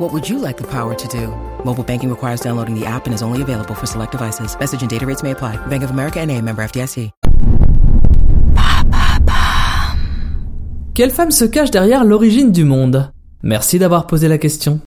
[0.00, 1.28] What would you like the power to do?
[1.62, 4.56] Mobile banking requires downloading the app and is only available for select devices.
[4.58, 5.58] Message and data rates may apply.
[5.66, 7.10] Bank of America and a member FDIC.
[10.94, 13.12] Quelle femme se cache derrière l'origine du monde?
[13.42, 14.80] Merci d'avoir posé la question.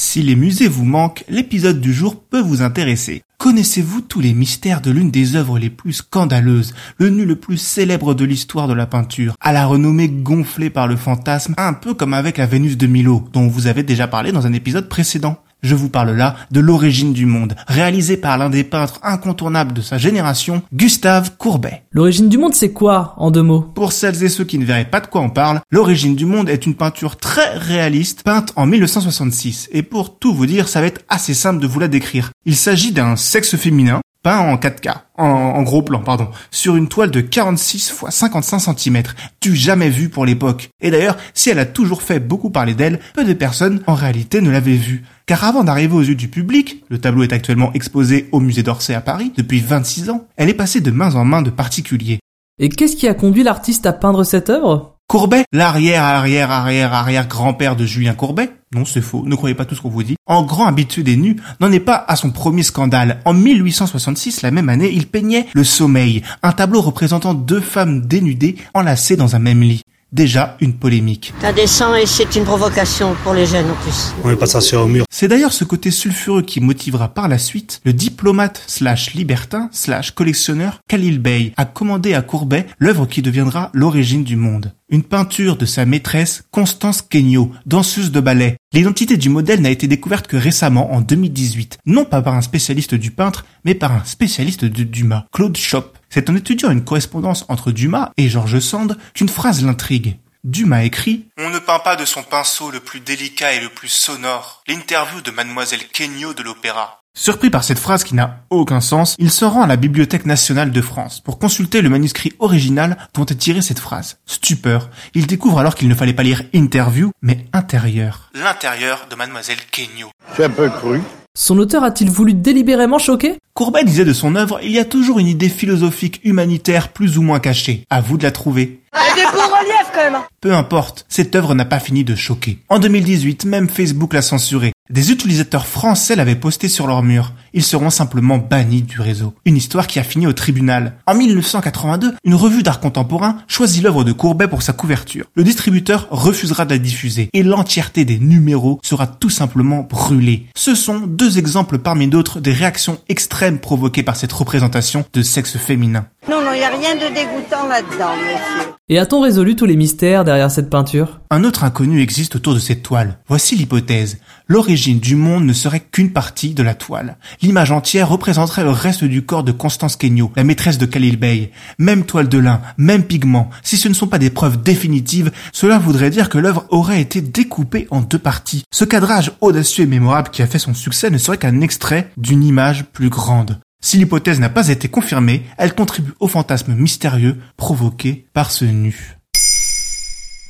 [0.00, 3.24] Si les musées vous manquent, l'épisode du jour peut vous intéresser.
[3.36, 7.56] Connaissez-vous tous les mystères de l'une des œuvres les plus scandaleuses, le nu le plus
[7.56, 11.94] célèbre de l'histoire de la peinture, à la renommée gonflée par le fantasme, un peu
[11.94, 15.42] comme avec la Vénus de Milo, dont vous avez déjà parlé dans un épisode précédent?
[15.62, 19.80] Je vous parle là de L'origine du monde, réalisé par l'un des peintres incontournables de
[19.80, 21.82] sa génération, Gustave Courbet.
[21.92, 23.60] L'origine du monde, c'est quoi, en deux mots?
[23.60, 26.48] Pour celles et ceux qui ne verraient pas de quoi on parle, L'origine du monde
[26.48, 29.68] est une peinture très réaliste, peinte en 1966.
[29.72, 32.30] Et pour tout vous dire, ça va être assez simple de vous la décrire.
[32.44, 37.10] Il s'agit d'un sexe féminin, peint en 4K, en, gros plan, pardon, sur une toile
[37.10, 39.02] de 46 x 55 cm,
[39.40, 40.70] du jamais vu pour l'époque.
[40.80, 44.40] Et d'ailleurs, si elle a toujours fait beaucoup parler d'elle, peu de personnes en réalité
[44.40, 45.04] ne l'avaient vue.
[45.26, 48.94] Car avant d'arriver aux yeux du public, le tableau est actuellement exposé au musée d'Orsay
[48.94, 52.18] à Paris depuis 26 ans, elle est passée de main en main de particuliers.
[52.58, 54.97] Et qu'est-ce qui a conduit l'artiste à peindre cette œuvre?
[55.08, 59.64] Courbet, l'arrière, arrière, arrière, arrière grand-père de Julien Courbet, non c'est faux, ne croyez pas
[59.64, 62.30] tout ce qu'on vous dit, en grand habitué des nus, n'en est pas à son
[62.30, 63.22] premier scandale.
[63.24, 68.56] En 1866, la même année, il peignait Le Sommeil, un tableau représentant deux femmes dénudées
[68.74, 69.80] enlacées dans un même lit
[70.12, 71.34] déjà une polémique.
[71.42, 74.14] Indécent et c'est une provocation pour les jeunes en plus.
[74.24, 75.04] On est pas ça au mur.
[75.10, 80.12] C'est d'ailleurs ce côté sulfureux qui motivera par la suite le diplomate slash libertin slash
[80.12, 84.72] collectionneur Khalil Bey à commander à Courbet l'œuvre qui deviendra l'origine du monde.
[84.90, 88.56] Une peinture de sa maîtresse Constance Kenyo, danseuse de ballet.
[88.72, 92.94] L'identité du modèle n'a été découverte que récemment en 2018, non pas par un spécialiste
[92.94, 95.98] du peintre, mais par un spécialiste de Dumas, Claude Schopp.
[96.08, 100.16] C'est en étudiant une correspondance entre Dumas et George Sand qu'une phrase l'intrigue.
[100.42, 103.88] Dumas écrit On ne peint pas de son pinceau le plus délicat et le plus
[103.88, 104.62] sonore.
[104.66, 106.97] L'interview de mademoiselle Kenyo de l'opéra.
[107.20, 110.70] Surpris par cette phrase qui n'a aucun sens, il se rend à la Bibliothèque nationale
[110.70, 114.18] de France pour consulter le manuscrit original dont est tirée cette phrase.
[114.24, 118.30] Stupeur, il découvre alors qu'il ne fallait pas lire interview, mais intérieur.
[118.34, 120.10] L'intérieur de mademoiselle Kenyo.
[120.36, 121.02] C'est un peu cru.
[121.36, 123.38] Son auteur a-t-il voulu délibérément choquer?
[123.52, 127.22] Courbet disait de son œuvre, il y a toujours une idée philosophique humanitaire plus ou
[127.22, 127.82] moins cachée.
[127.90, 128.80] À vous de la trouver.
[128.92, 132.58] reliefs quand même Peu importe, cette œuvre n'a pas fini de choquer.
[132.68, 134.72] En 2018, même Facebook l'a censurée.
[134.90, 137.32] Des utilisateurs français l'avaient posté sur leur mur.
[137.52, 139.34] Ils seront simplement bannis du réseau.
[139.44, 140.94] Une histoire qui a fini au tribunal.
[141.06, 145.26] En 1982, une revue d'art contemporain choisit l'œuvre de Courbet pour sa couverture.
[145.34, 150.46] Le distributeur refusera de la diffuser et l'entièreté des numéros sera tout simplement brûlée.
[150.56, 155.58] Ce sont deux exemples parmi d'autres des réactions extrêmes provoquées par cette représentation de sexe
[155.58, 156.06] féminin.
[156.48, 158.72] Non, il n'y a rien de dégoûtant là-dedans, monsieur.
[158.88, 161.20] Et a-t-on résolu tous les mystères derrière cette peinture?
[161.30, 163.18] Un autre inconnu existe autour de cette toile.
[163.28, 164.18] Voici l'hypothèse.
[164.46, 167.18] L'origine du monde ne serait qu'une partie de la toile.
[167.42, 171.50] L'image entière représenterait le reste du corps de Constance Kenyo, la maîtresse de Khalil Bey.
[171.78, 173.50] Même toile de lin, même pigment.
[173.62, 177.20] Si ce ne sont pas des preuves définitives, cela voudrait dire que l'œuvre aurait été
[177.20, 178.64] découpée en deux parties.
[178.72, 182.42] Ce cadrage audacieux et mémorable qui a fait son succès ne serait qu'un extrait d'une
[182.42, 183.58] image plus grande.
[183.80, 189.18] Si l'hypothèse n'a pas été confirmée, elle contribue au fantasme mystérieux provoqué par ce nu.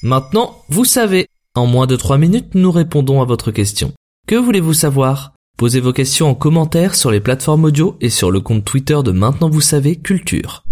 [0.03, 1.29] Maintenant, vous savez.
[1.55, 3.93] En moins de 3 minutes, nous répondons à votre question.
[4.27, 5.33] Que voulez-vous savoir?
[5.59, 9.11] Posez vos questions en commentaire sur les plateformes audio et sur le compte Twitter de
[9.11, 10.63] Maintenant vous savez Culture.